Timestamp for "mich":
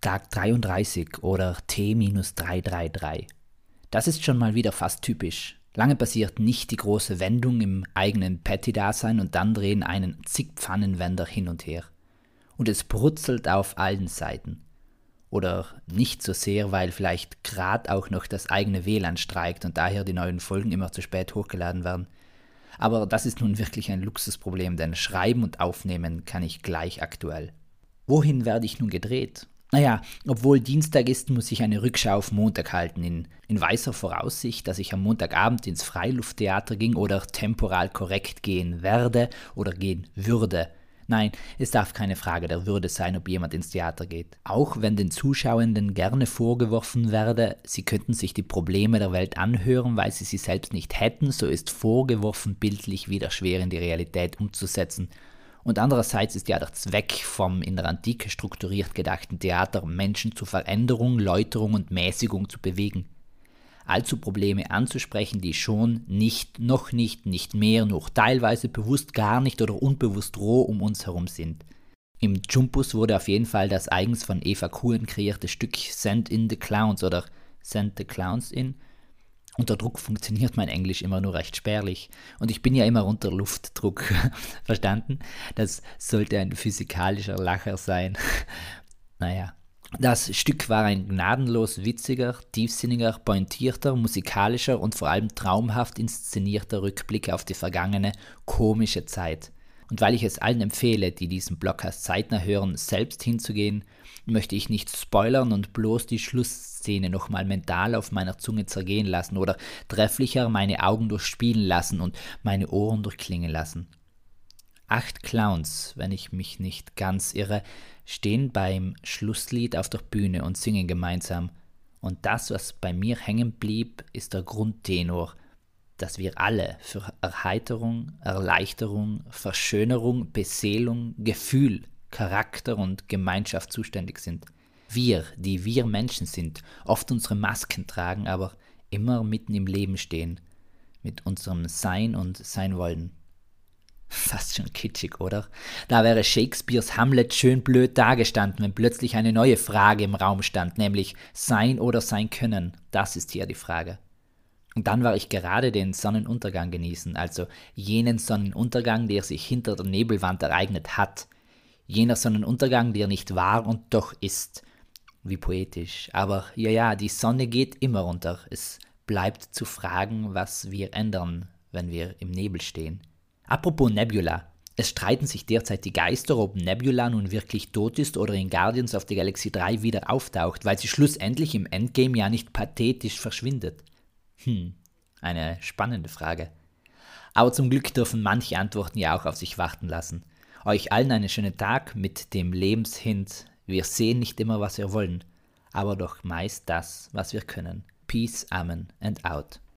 116.32-116.60